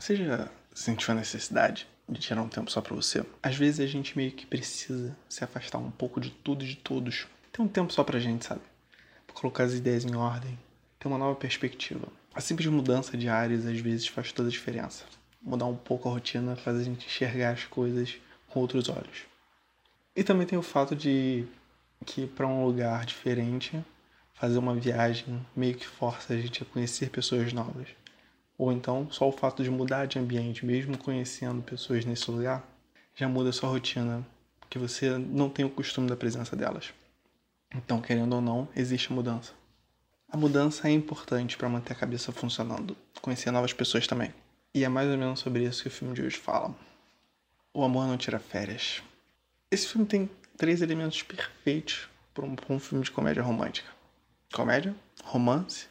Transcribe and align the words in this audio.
Você 0.00 0.16
já 0.16 0.48
sentiu 0.74 1.12
a 1.12 1.14
necessidade 1.14 1.86
de 2.08 2.18
tirar 2.18 2.40
um 2.40 2.48
tempo 2.48 2.70
só 2.70 2.80
para 2.80 2.96
você? 2.96 3.22
Às 3.42 3.56
vezes 3.56 3.80
a 3.80 3.86
gente 3.86 4.16
meio 4.16 4.32
que 4.32 4.46
precisa 4.46 5.14
se 5.28 5.44
afastar 5.44 5.76
um 5.76 5.90
pouco 5.90 6.18
de 6.18 6.30
tudo 6.30 6.64
e 6.64 6.68
de 6.68 6.76
todos. 6.76 7.26
Ter 7.52 7.60
um 7.60 7.68
tempo 7.68 7.92
só 7.92 8.02
pra 8.02 8.18
gente, 8.18 8.46
sabe? 8.46 8.62
Pra 9.26 9.36
colocar 9.36 9.64
as 9.64 9.74
ideias 9.74 10.06
em 10.06 10.16
ordem, 10.16 10.58
ter 10.98 11.06
uma 11.06 11.18
nova 11.18 11.38
perspectiva. 11.38 12.08
A 12.34 12.40
simples 12.40 12.66
mudança 12.68 13.14
de 13.14 13.28
áreas 13.28 13.66
às 13.66 13.78
vezes 13.78 14.06
faz 14.06 14.32
toda 14.32 14.48
a 14.48 14.50
diferença. 14.50 15.04
Mudar 15.42 15.66
um 15.66 15.76
pouco 15.76 16.08
a 16.08 16.12
rotina 16.12 16.56
faz 16.56 16.78
a 16.78 16.82
gente 16.82 17.04
enxergar 17.04 17.50
as 17.50 17.64
coisas 17.64 18.16
com 18.48 18.60
outros 18.60 18.88
olhos. 18.88 19.26
E 20.16 20.24
também 20.24 20.46
tem 20.46 20.58
o 20.58 20.62
fato 20.62 20.96
de 20.96 21.44
que 22.06 22.26
para 22.26 22.46
um 22.46 22.64
lugar 22.64 23.04
diferente, 23.04 23.78
fazer 24.32 24.56
uma 24.56 24.74
viagem 24.74 25.46
meio 25.54 25.74
que 25.74 25.86
força 25.86 26.32
a 26.32 26.38
gente 26.38 26.62
a 26.62 26.66
conhecer 26.66 27.10
pessoas 27.10 27.52
novas. 27.52 27.88
Ou 28.60 28.70
então, 28.70 29.10
só 29.10 29.26
o 29.26 29.32
fato 29.32 29.64
de 29.64 29.70
mudar 29.70 30.04
de 30.04 30.18
ambiente, 30.18 30.66
mesmo 30.66 30.98
conhecendo 30.98 31.62
pessoas 31.62 32.04
nesse 32.04 32.30
lugar, 32.30 32.62
já 33.14 33.26
muda 33.26 33.52
sua 33.52 33.70
rotina, 33.70 34.22
porque 34.60 34.78
você 34.78 35.16
não 35.16 35.48
tem 35.48 35.64
o 35.64 35.70
costume 35.70 36.06
da 36.06 36.14
presença 36.14 36.54
delas. 36.54 36.92
Então, 37.74 38.02
querendo 38.02 38.34
ou 38.34 38.42
não, 38.42 38.68
existe 38.76 39.10
a 39.10 39.14
mudança. 39.14 39.54
A 40.30 40.36
mudança 40.36 40.88
é 40.88 40.90
importante 40.90 41.56
para 41.56 41.70
manter 41.70 41.94
a 41.94 41.96
cabeça 41.96 42.32
funcionando, 42.32 42.94
conhecer 43.22 43.50
novas 43.50 43.72
pessoas 43.72 44.06
também. 44.06 44.34
E 44.74 44.84
é 44.84 44.90
mais 44.90 45.10
ou 45.10 45.16
menos 45.16 45.40
sobre 45.40 45.64
isso 45.64 45.80
que 45.80 45.88
o 45.88 45.90
filme 45.90 46.12
de 46.12 46.20
hoje 46.20 46.36
fala. 46.36 46.76
O 47.72 47.82
amor 47.82 48.06
não 48.06 48.18
tira 48.18 48.38
férias. 48.38 49.02
Esse 49.70 49.88
filme 49.88 50.06
tem 50.06 50.30
três 50.58 50.82
elementos 50.82 51.22
perfeitos 51.22 52.10
para 52.34 52.44
um, 52.44 52.54
um 52.68 52.78
filme 52.78 53.02
de 53.02 53.10
comédia 53.10 53.42
romântica: 53.42 53.88
comédia, 54.52 54.94
romance 55.24 55.86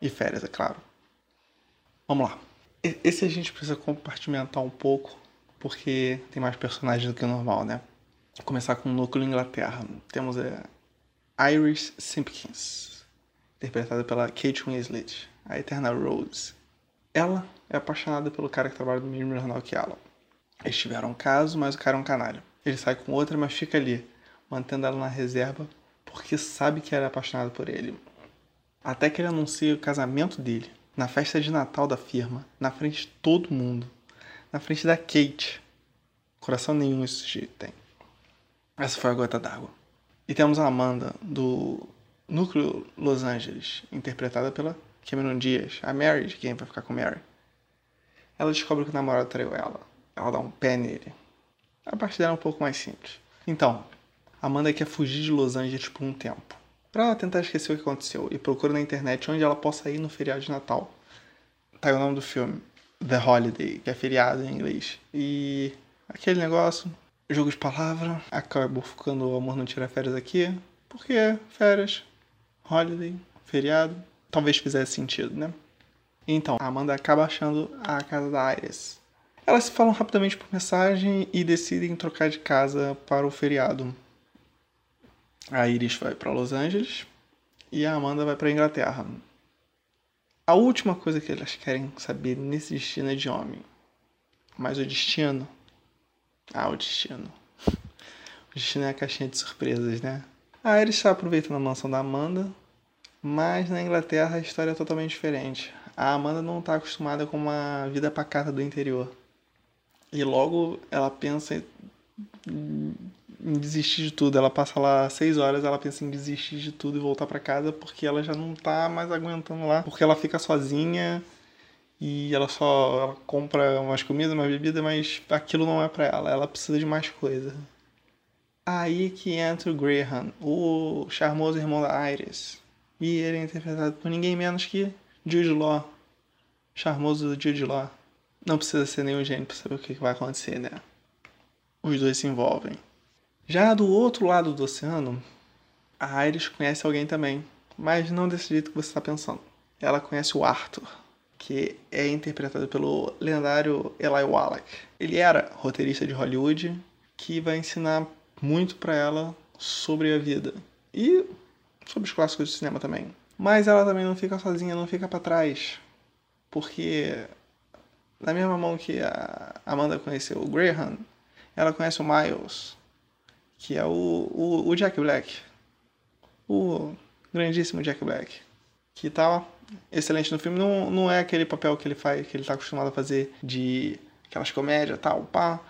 e 0.00 0.08
férias, 0.08 0.44
é 0.44 0.48
claro. 0.48 0.87
Vamos 2.10 2.30
lá. 2.30 2.38
Esse 3.04 3.26
a 3.26 3.28
gente 3.28 3.52
precisa 3.52 3.76
compartimentar 3.76 4.62
um 4.62 4.70
pouco, 4.70 5.14
porque 5.58 6.18
tem 6.30 6.40
mais 6.40 6.56
personagens 6.56 7.06
do 7.06 7.14
que 7.14 7.22
o 7.22 7.28
normal, 7.28 7.66
né? 7.66 7.82
Vou 8.34 8.46
começar 8.46 8.76
com 8.76 8.88
o 8.88 8.92
núcleo 8.94 9.22
Inglaterra. 9.22 9.84
Temos 10.10 10.36
a 11.36 11.52
Iris 11.52 11.92
Simpkins, 11.98 13.04
interpretada 13.56 14.02
pela 14.04 14.26
Kate 14.28 14.64
Winslet, 14.66 15.28
a 15.44 15.58
eterna 15.58 15.90
Rose. 15.90 16.54
Ela 17.12 17.46
é 17.68 17.76
apaixonada 17.76 18.30
pelo 18.30 18.48
cara 18.48 18.70
que 18.70 18.76
trabalha 18.76 19.00
no 19.00 19.08
mesmo 19.08 19.34
jornal 19.34 19.60
que 19.60 19.76
ela. 19.76 19.98
Eles 20.64 20.78
tiveram 20.78 21.10
um 21.10 21.14
caso, 21.14 21.58
mas 21.58 21.74
o 21.74 21.78
cara 21.78 21.98
é 21.98 22.00
um 22.00 22.04
canalha. 22.04 22.42
Ele 22.64 22.78
sai 22.78 22.96
com 22.96 23.12
outra, 23.12 23.36
mas 23.36 23.52
fica 23.52 23.76
ali, 23.76 24.08
mantendo 24.48 24.86
ela 24.86 24.96
na 24.96 25.08
reserva, 25.08 25.68
porque 26.06 26.38
sabe 26.38 26.80
que 26.80 26.94
ela 26.94 27.04
é 27.04 27.08
apaixonada 27.08 27.50
por 27.50 27.68
ele. 27.68 28.00
Até 28.82 29.10
que 29.10 29.20
ele 29.20 29.28
anuncia 29.28 29.74
o 29.74 29.78
casamento 29.78 30.40
dele 30.40 30.77
na 30.98 31.06
festa 31.06 31.40
de 31.40 31.48
Natal 31.48 31.86
da 31.86 31.96
firma, 31.96 32.44
na 32.58 32.72
frente 32.72 33.02
de 33.02 33.06
todo 33.22 33.54
mundo, 33.54 33.88
na 34.52 34.58
frente 34.58 34.84
da 34.84 34.96
Kate. 34.96 35.62
Coração 36.40 36.74
nenhum 36.74 37.04
esse 37.04 37.14
sujeito 37.14 37.52
tem. 37.56 37.72
Essa 38.76 39.00
foi 39.00 39.12
a 39.12 39.14
gota 39.14 39.38
d'água. 39.38 39.70
E 40.26 40.34
temos 40.34 40.58
a 40.58 40.66
Amanda, 40.66 41.14
do 41.22 41.88
Núcleo 42.26 42.84
Los 42.96 43.22
Angeles, 43.22 43.84
interpretada 43.92 44.50
pela 44.50 44.76
Cameron 45.08 45.38
Diaz, 45.38 45.78
a 45.84 45.94
Mary, 45.94 46.26
de 46.26 46.36
quem 46.36 46.54
vai 46.54 46.66
ficar 46.66 46.82
com 46.82 46.92
Mary. 46.92 47.20
Ela 48.36 48.50
descobre 48.50 48.84
que 48.84 48.90
o 48.90 48.94
namorado 48.94 49.28
traiu 49.28 49.54
ela. 49.54 49.80
Ela 50.16 50.32
dá 50.32 50.40
um 50.40 50.50
pé 50.50 50.76
nele. 50.76 51.14
A 51.86 51.94
parte 51.94 52.18
dela 52.18 52.32
é 52.32 52.34
um 52.34 52.38
pouco 52.38 52.60
mais 52.60 52.76
simples. 52.76 53.20
Então, 53.46 53.84
Amanda 54.42 54.72
quer 54.72 54.86
fugir 54.86 55.22
de 55.22 55.30
Los 55.30 55.54
Angeles 55.54 55.88
por 55.88 56.02
um 56.02 56.12
tempo 56.12 56.57
para 56.90 57.04
ela 57.04 57.14
tentar 57.14 57.40
esquecer 57.40 57.72
o 57.72 57.76
que 57.76 57.82
aconteceu 57.82 58.28
e 58.30 58.38
procura 58.38 58.72
na 58.72 58.80
internet 58.80 59.30
onde 59.30 59.42
ela 59.42 59.56
possa 59.56 59.90
ir 59.90 59.98
no 59.98 60.08
feriado 60.08 60.40
de 60.40 60.50
Natal. 60.50 60.90
Tá 61.80 61.90
aí 61.90 61.94
o 61.94 61.98
nome 61.98 62.14
do 62.14 62.22
filme, 62.22 62.60
The 63.06 63.18
Holiday, 63.18 63.78
que 63.78 63.90
é 63.90 63.94
feriado 63.94 64.42
em 64.42 64.52
inglês. 64.52 64.98
E 65.12 65.72
aquele 66.08 66.40
negócio, 66.40 66.90
jogo 67.30 67.50
de 67.50 67.56
palavra, 67.56 68.20
acabou 68.30 68.82
ficando 68.82 69.28
o 69.28 69.36
amor 69.36 69.56
não 69.56 69.64
tira 69.64 69.88
férias 69.88 70.14
aqui, 70.14 70.52
porque 70.88 71.38
férias, 71.50 72.02
holiday, 72.68 73.14
feriado, 73.44 73.94
talvez 74.30 74.58
fizesse 74.58 74.92
sentido, 74.92 75.34
né? 75.34 75.52
Então, 76.26 76.56
a 76.60 76.66
Amanda 76.66 76.94
acaba 76.94 77.24
achando 77.24 77.70
a 77.82 78.02
casa 78.02 78.30
da 78.30 78.52
Iris. 78.52 78.98
Elas 79.46 79.64
se 79.64 79.70
falam 79.70 79.94
rapidamente 79.94 80.36
por 80.36 80.46
mensagem 80.52 81.26
e 81.32 81.42
decidem 81.42 81.96
trocar 81.96 82.28
de 82.28 82.38
casa 82.38 82.94
para 83.06 83.26
o 83.26 83.30
feriado. 83.30 83.94
A 85.50 85.66
Iris 85.66 85.94
vai 85.94 86.14
para 86.14 86.30
Los 86.30 86.52
Angeles 86.52 87.06
e 87.72 87.86
a 87.86 87.94
Amanda 87.94 88.24
vai 88.24 88.36
para 88.36 88.50
Inglaterra. 88.50 89.06
A 90.46 90.54
última 90.54 90.94
coisa 90.94 91.20
que 91.20 91.32
elas 91.32 91.56
querem 91.56 91.90
saber 91.96 92.36
nesse 92.36 92.74
destino 92.74 93.10
é 93.10 93.14
de 93.14 93.28
homem. 93.28 93.62
Mas 94.56 94.78
o 94.78 94.84
destino. 94.84 95.48
Ah, 96.52 96.68
o 96.68 96.76
destino. 96.76 97.32
O 97.66 98.54
destino 98.54 98.84
é 98.84 98.90
a 98.90 98.94
caixinha 98.94 99.28
de 99.28 99.38
surpresas, 99.38 100.02
né? 100.02 100.22
A 100.62 100.80
Iris 100.80 100.96
está 100.96 101.12
aproveitando 101.12 101.56
a 101.56 101.60
mansão 101.60 101.90
da 101.90 101.98
Amanda, 101.98 102.50
mas 103.22 103.70
na 103.70 103.80
Inglaterra 103.80 104.36
a 104.36 104.40
história 104.40 104.72
é 104.72 104.74
totalmente 104.74 105.10
diferente. 105.10 105.72
A 105.96 106.12
Amanda 106.12 106.42
não 106.42 106.58
está 106.58 106.74
acostumada 106.74 107.26
com 107.26 107.38
uma 107.38 107.88
vida 107.92 108.10
pacata 108.10 108.52
do 108.52 108.60
interior. 108.60 109.10
E 110.12 110.22
logo 110.24 110.78
ela 110.90 111.10
pensa 111.10 111.62
em 113.40 113.54
desistir 113.54 114.02
de 114.02 114.10
tudo. 114.10 114.38
Ela 114.38 114.50
passa 114.50 114.78
lá 114.80 115.08
seis 115.10 115.38
horas, 115.38 115.64
ela 115.64 115.78
pensa 115.78 116.04
em 116.04 116.10
desistir 116.10 116.58
de 116.58 116.72
tudo 116.72 116.98
e 116.98 117.00
voltar 117.00 117.26
para 117.26 117.38
casa 117.38 117.72
porque 117.72 118.06
ela 118.06 118.22
já 118.22 118.34
não 118.34 118.54
tá 118.54 118.88
mais 118.88 119.10
aguentando 119.10 119.66
lá. 119.66 119.82
Porque 119.82 120.02
ela 120.02 120.16
fica 120.16 120.38
sozinha 120.38 121.22
e 122.00 122.34
ela 122.34 122.48
só 122.48 123.02
ela 123.02 123.16
compra 123.26 123.80
umas 123.80 124.02
comidas, 124.02 124.32
uma 124.32 124.46
bebida, 124.46 124.82
mas 124.82 125.22
aquilo 125.28 125.66
não 125.66 125.82
é 125.82 125.88
para 125.88 126.06
ela. 126.06 126.30
Ela 126.30 126.46
precisa 126.48 126.78
de 126.78 126.86
mais 126.86 127.08
coisa. 127.10 127.54
Aí 128.64 129.10
que 129.10 129.32
entra 129.32 129.70
o 129.70 129.74
Graham, 129.74 130.32
o 130.40 131.06
charmoso 131.08 131.58
irmão 131.58 131.80
da 131.80 132.12
Iris. 132.12 132.58
E 133.00 133.16
ele 133.16 133.38
é 133.38 133.42
interpretado 133.42 133.96
por 133.96 134.10
ninguém 134.10 134.36
menos 134.36 134.66
que 134.66 134.92
Jude 135.24 135.50
Law. 135.50 135.90
Charmoso 136.74 137.30
Jude 137.40 137.64
Law. 137.64 137.90
Não 138.44 138.58
precisa 138.58 138.86
ser 138.86 139.04
nenhum 139.04 139.24
gênio 139.24 139.46
pra 139.46 139.56
saber 139.56 139.74
o 139.76 139.78
que 139.78 139.94
vai 139.94 140.12
acontecer, 140.12 140.58
né? 140.58 140.70
Os 141.82 141.98
dois 141.98 142.18
se 142.18 142.26
envolvem. 142.26 142.76
Já 143.50 143.72
do 143.72 143.88
outro 143.88 144.26
lado 144.26 144.52
do 144.52 144.64
oceano, 144.64 145.22
a 145.98 146.26
Iris 146.26 146.48
conhece 146.48 146.84
alguém 146.84 147.06
também, 147.06 147.42
mas 147.78 148.10
não 148.10 148.28
desse 148.28 148.50
jeito 148.50 148.70
que 148.70 148.76
você 148.76 148.88
está 148.88 149.00
pensando. 149.00 149.40
Ela 149.80 150.02
conhece 150.02 150.36
o 150.36 150.44
Arthur, 150.44 150.86
que 151.38 151.74
é 151.90 152.06
interpretado 152.08 152.68
pelo 152.68 153.14
lendário 153.18 153.90
Eli 153.98 154.22
Wallach. 154.22 154.62
Ele 155.00 155.16
era 155.16 155.50
roteirista 155.54 156.06
de 156.06 156.12
Hollywood, 156.12 156.78
que 157.16 157.40
vai 157.40 157.56
ensinar 157.56 158.06
muito 158.42 158.76
para 158.76 158.94
ela 158.94 159.34
sobre 159.58 160.12
a 160.12 160.18
vida 160.18 160.52
e 160.92 161.24
sobre 161.86 162.06
os 162.06 162.12
clássicos 162.12 162.50
do 162.50 162.54
cinema 162.54 162.78
também. 162.78 163.16
Mas 163.38 163.66
ela 163.66 163.82
também 163.82 164.04
não 164.04 164.14
fica 164.14 164.38
sozinha, 164.38 164.74
não 164.74 164.86
fica 164.86 165.08
para 165.08 165.20
trás, 165.20 165.80
porque 166.50 167.24
na 168.20 168.34
mesma 168.34 168.58
mão 168.58 168.76
que 168.76 169.00
a 169.00 169.54
Amanda 169.64 169.98
conheceu 169.98 170.36
o 170.42 170.46
Graham, 170.46 170.98
ela 171.56 171.72
conhece 171.72 172.02
o 172.02 172.04
Miles, 172.04 172.76
que 173.58 173.76
é 173.76 173.84
o, 173.84 173.88
o, 173.88 174.68
o 174.68 174.76
Jack 174.76 174.98
Black. 175.00 175.36
O 176.48 176.94
grandíssimo 177.34 177.82
Jack 177.82 178.02
Black. 178.04 178.40
Que 178.94 179.10
tá 179.10 179.44
excelente 179.92 180.32
no 180.32 180.38
filme. 180.38 180.58
Não, 180.58 180.90
não 180.90 181.10
é 181.10 181.18
aquele 181.18 181.44
papel 181.44 181.76
que 181.76 181.86
ele 181.86 181.94
faz, 181.94 182.26
que 182.26 182.36
ele 182.36 182.44
tá 182.44 182.54
acostumado 182.54 182.88
a 182.88 182.92
fazer 182.92 183.34
de 183.42 183.98
aquelas 184.26 184.50
comédias 184.50 184.98
tal, 185.00 185.24
pá. 185.24 185.60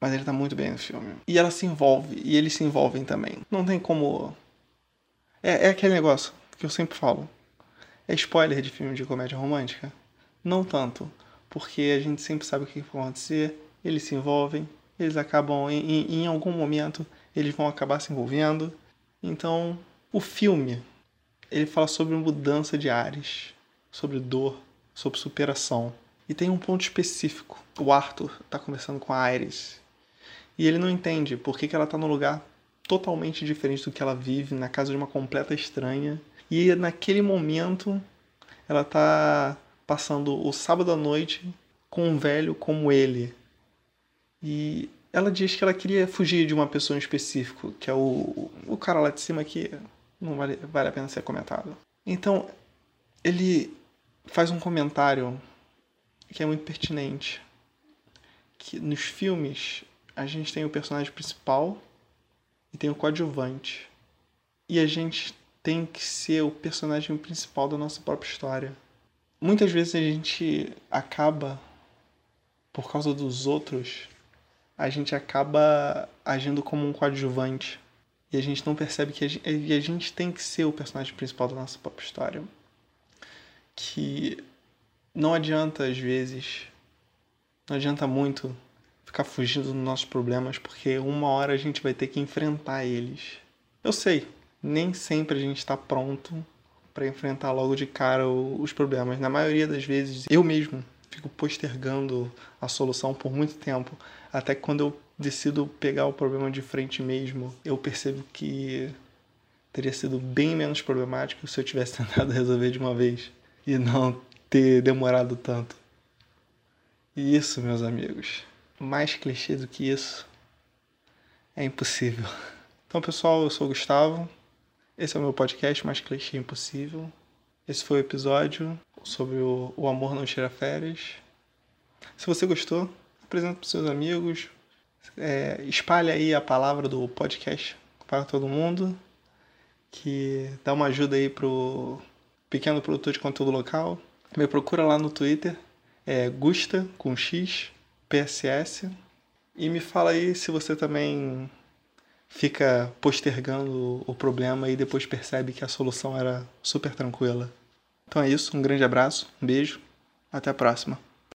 Mas 0.00 0.12
ele 0.12 0.24
tá 0.24 0.32
muito 0.32 0.56
bem 0.56 0.70
no 0.70 0.78
filme. 0.78 1.14
E 1.26 1.38
ela 1.38 1.50
se 1.50 1.64
envolve, 1.64 2.20
e 2.22 2.36
eles 2.36 2.54
se 2.54 2.64
envolvem 2.64 3.04
também. 3.04 3.38
Não 3.50 3.64
tem 3.64 3.78
como. 3.78 4.36
É, 5.42 5.66
é 5.66 5.68
aquele 5.70 5.94
negócio 5.94 6.32
que 6.58 6.66
eu 6.66 6.70
sempre 6.70 6.96
falo. 6.96 7.28
É 8.08 8.14
spoiler 8.14 8.60
de 8.60 8.70
filme 8.70 8.94
de 8.94 9.04
comédia 9.04 9.38
romântica? 9.38 9.92
Não 10.44 10.62
tanto. 10.64 11.10
Porque 11.48 11.94
a 11.96 12.00
gente 12.00 12.20
sempre 12.20 12.46
sabe 12.46 12.64
o 12.64 12.66
que 12.66 12.80
vai 12.80 13.02
acontecer, 13.02 13.58
eles 13.84 14.02
se 14.02 14.14
envolvem, 14.14 14.68
eles 14.98 15.16
acabam 15.16 15.70
em, 15.70 15.80
em, 15.80 16.22
em 16.22 16.26
algum 16.26 16.52
momento 16.52 17.06
eles 17.36 17.54
vão 17.54 17.68
acabar 17.68 18.00
se 18.00 18.12
envolvendo. 18.12 18.72
Então, 19.22 19.78
o 20.12 20.20
filme 20.20 20.82
ele 21.50 21.66
fala 21.66 21.86
sobre 21.86 22.16
mudança 22.16 22.76
de 22.76 22.88
ares, 22.90 23.54
sobre 23.90 24.18
dor, 24.18 24.58
sobre 24.94 25.18
superação. 25.18 25.92
E 26.28 26.34
tem 26.34 26.50
um 26.50 26.58
ponto 26.58 26.80
específico. 26.80 27.62
O 27.78 27.92
Arthur 27.92 28.32
está 28.44 28.58
conversando 28.58 28.98
com 28.98 29.12
a 29.12 29.32
Iris. 29.32 29.80
E 30.58 30.66
ele 30.66 30.78
não 30.78 30.88
entende 30.88 31.36
por 31.36 31.58
que, 31.58 31.68
que 31.68 31.76
ela 31.76 31.84
está 31.84 31.96
num 31.96 32.06
lugar 32.06 32.44
totalmente 32.88 33.44
diferente 33.44 33.84
do 33.84 33.92
que 33.92 34.02
ela 34.02 34.14
vive, 34.14 34.54
na 34.54 34.68
casa 34.68 34.90
de 34.90 34.96
uma 34.96 35.06
completa 35.06 35.54
estranha. 35.54 36.20
E 36.50 36.74
naquele 36.74 37.22
momento 37.22 38.00
ela 38.68 38.80
está 38.80 39.56
passando 39.86 40.34
o 40.44 40.52
sábado 40.52 40.90
à 40.90 40.96
noite 40.96 41.48
com 41.88 42.08
um 42.08 42.18
velho 42.18 42.54
como 42.54 42.90
ele. 42.90 43.34
E 44.42 44.90
ela 45.16 45.32
diz 45.32 45.56
que 45.56 45.64
ela 45.64 45.72
queria 45.72 46.06
fugir 46.06 46.46
de 46.46 46.52
uma 46.52 46.66
pessoa 46.66 46.94
em 46.94 46.98
específico, 46.98 47.72
que 47.80 47.88
é 47.88 47.94
o, 47.94 48.50
o 48.66 48.76
cara 48.76 49.00
lá 49.00 49.08
de 49.08 49.18
cima 49.18 49.42
que 49.42 49.70
não 50.20 50.36
vale, 50.36 50.56
vale 50.56 50.90
a 50.90 50.92
pena 50.92 51.08
ser 51.08 51.22
comentado. 51.22 51.74
Então, 52.04 52.50
ele 53.24 53.74
faz 54.26 54.50
um 54.50 54.60
comentário 54.60 55.40
que 56.28 56.42
é 56.42 56.46
muito 56.46 56.64
pertinente. 56.64 57.40
Que 58.58 58.78
nos 58.78 59.00
filmes 59.00 59.84
a 60.14 60.26
gente 60.26 60.52
tem 60.52 60.66
o 60.66 60.70
personagem 60.70 61.10
principal 61.10 61.78
e 62.70 62.76
tem 62.76 62.90
o 62.90 62.94
coadjuvante. 62.94 63.88
E 64.68 64.78
a 64.78 64.86
gente 64.86 65.34
tem 65.62 65.86
que 65.86 66.04
ser 66.04 66.42
o 66.42 66.50
personagem 66.50 67.16
principal 67.16 67.70
da 67.70 67.78
nossa 67.78 68.02
própria 68.02 68.28
história. 68.28 68.76
Muitas 69.40 69.72
vezes 69.72 69.94
a 69.94 69.98
gente 69.98 70.76
acaba, 70.90 71.58
por 72.70 72.92
causa 72.92 73.14
dos 73.14 73.46
outros, 73.46 74.08
a 74.76 74.88
gente 74.88 75.14
acaba 75.14 76.08
agindo 76.24 76.62
como 76.62 76.86
um 76.86 76.92
coadjuvante. 76.92 77.80
E 78.32 78.36
a 78.36 78.42
gente 78.42 78.66
não 78.66 78.74
percebe 78.74 79.12
que 79.12 79.24
a 79.24 79.28
gente, 79.28 79.48
a 79.48 79.80
gente 79.80 80.12
tem 80.12 80.32
que 80.32 80.42
ser 80.42 80.64
o 80.64 80.72
personagem 80.72 81.14
principal 81.14 81.48
da 81.48 81.54
nossa 81.54 81.78
própria 81.78 82.04
história. 82.04 82.42
Que 83.74 84.42
não 85.14 85.32
adianta, 85.32 85.84
às 85.86 85.96
vezes, 85.96 86.66
não 87.68 87.76
adianta 87.76 88.06
muito 88.06 88.54
ficar 89.04 89.24
fugindo 89.24 89.64
dos 89.64 89.74
nossos 89.74 90.04
problemas, 90.04 90.58
porque 90.58 90.98
uma 90.98 91.28
hora 91.28 91.54
a 91.54 91.56
gente 91.56 91.82
vai 91.82 91.94
ter 91.94 92.08
que 92.08 92.20
enfrentar 92.20 92.84
eles. 92.84 93.38
Eu 93.82 93.92
sei, 93.92 94.26
nem 94.62 94.92
sempre 94.92 95.38
a 95.38 95.40
gente 95.40 95.58
está 95.58 95.76
pronto 95.76 96.44
para 96.92 97.06
enfrentar 97.06 97.52
logo 97.52 97.76
de 97.76 97.86
cara 97.86 98.28
os 98.28 98.72
problemas. 98.72 99.18
Na 99.18 99.28
maioria 99.28 99.66
das 99.66 99.84
vezes, 99.84 100.26
eu 100.28 100.42
mesmo 100.42 100.84
fico 101.16 101.28
postergando 101.30 102.30
a 102.60 102.68
solução 102.68 103.14
por 103.14 103.32
muito 103.32 103.54
tempo, 103.54 103.96
até 104.32 104.54
que 104.54 104.60
quando 104.60 104.80
eu 104.80 105.00
decido 105.18 105.66
pegar 105.66 106.06
o 106.06 106.12
problema 106.12 106.50
de 106.50 106.60
frente 106.60 107.02
mesmo, 107.02 107.54
eu 107.64 107.76
percebo 107.76 108.22
que 108.32 108.90
teria 109.72 109.92
sido 109.92 110.18
bem 110.18 110.54
menos 110.54 110.82
problemático 110.82 111.46
se 111.46 111.58
eu 111.58 111.64
tivesse 111.64 111.96
tentado 112.04 112.32
resolver 112.32 112.70
de 112.70 112.78
uma 112.78 112.94
vez 112.94 113.30
e 113.66 113.78
não 113.78 114.20
ter 114.48 114.82
demorado 114.82 115.36
tanto. 115.36 115.74
E 117.16 117.34
isso, 117.34 117.62
meus 117.62 117.82
amigos, 117.82 118.44
mais 118.78 119.14
clichê 119.14 119.56
do 119.56 119.66
que 119.66 119.88
isso 119.88 120.26
é 121.56 121.64
impossível. 121.64 122.28
Então, 122.86 123.00
pessoal, 123.00 123.42
eu 123.42 123.50
sou 123.50 123.66
o 123.66 123.70
Gustavo. 123.70 124.28
Esse 124.98 125.16
é 125.16 125.20
o 125.20 125.22
meu 125.22 125.32
podcast 125.32 125.84
mais 125.84 125.98
clichê 125.98 126.36
impossível. 126.36 127.10
Esse 127.66 127.82
foi 127.82 127.98
o 127.98 128.00
episódio 128.00 128.78
sobre 129.06 129.36
o, 129.36 129.72
o 129.76 129.88
amor 129.88 130.14
não 130.14 130.24
tira 130.24 130.50
férias. 130.50 131.12
Se 132.16 132.26
você 132.26 132.44
gostou, 132.44 132.90
apresente 133.22 133.56
para 133.56 133.68
seus 133.68 133.88
amigos. 133.88 134.48
É, 135.16 135.62
espalhe 135.64 136.10
aí 136.10 136.34
a 136.34 136.40
palavra 136.40 136.88
do 136.88 137.06
podcast 137.08 137.76
para 138.06 138.24
todo 138.24 138.48
mundo. 138.48 138.98
Que 139.90 140.50
dá 140.64 140.72
uma 140.72 140.86
ajuda 140.86 141.16
aí 141.16 141.28
pro 141.28 142.02
pequeno 142.50 142.82
produtor 142.82 143.12
de 143.12 143.18
conteúdo 143.18 143.52
local. 143.52 143.98
Me 144.36 144.46
procura 144.46 144.84
lá 144.84 144.98
no 144.98 145.08
Twitter, 145.08 145.56
é 146.04 146.28
Gusta 146.28 146.86
com 146.98 147.16
X 147.16 147.70
PSS 148.08 148.90
e 149.56 149.68
me 149.68 149.80
fala 149.80 150.10
aí 150.10 150.34
se 150.34 150.50
você 150.50 150.76
também 150.76 151.50
fica 152.28 152.92
postergando 153.00 154.02
o 154.06 154.14
problema 154.14 154.68
e 154.68 154.76
depois 154.76 155.06
percebe 155.06 155.52
que 155.52 155.64
a 155.64 155.68
solução 155.68 156.18
era 156.18 156.46
super 156.62 156.94
tranquila. 156.94 157.50
Então 158.08 158.22
é 158.22 158.28
isso, 158.28 158.56
um 158.56 158.62
grande 158.62 158.84
abraço, 158.84 159.28
um 159.42 159.46
beijo, 159.46 159.80
até 160.32 160.50
a 160.50 160.54
próxima. 160.54 160.98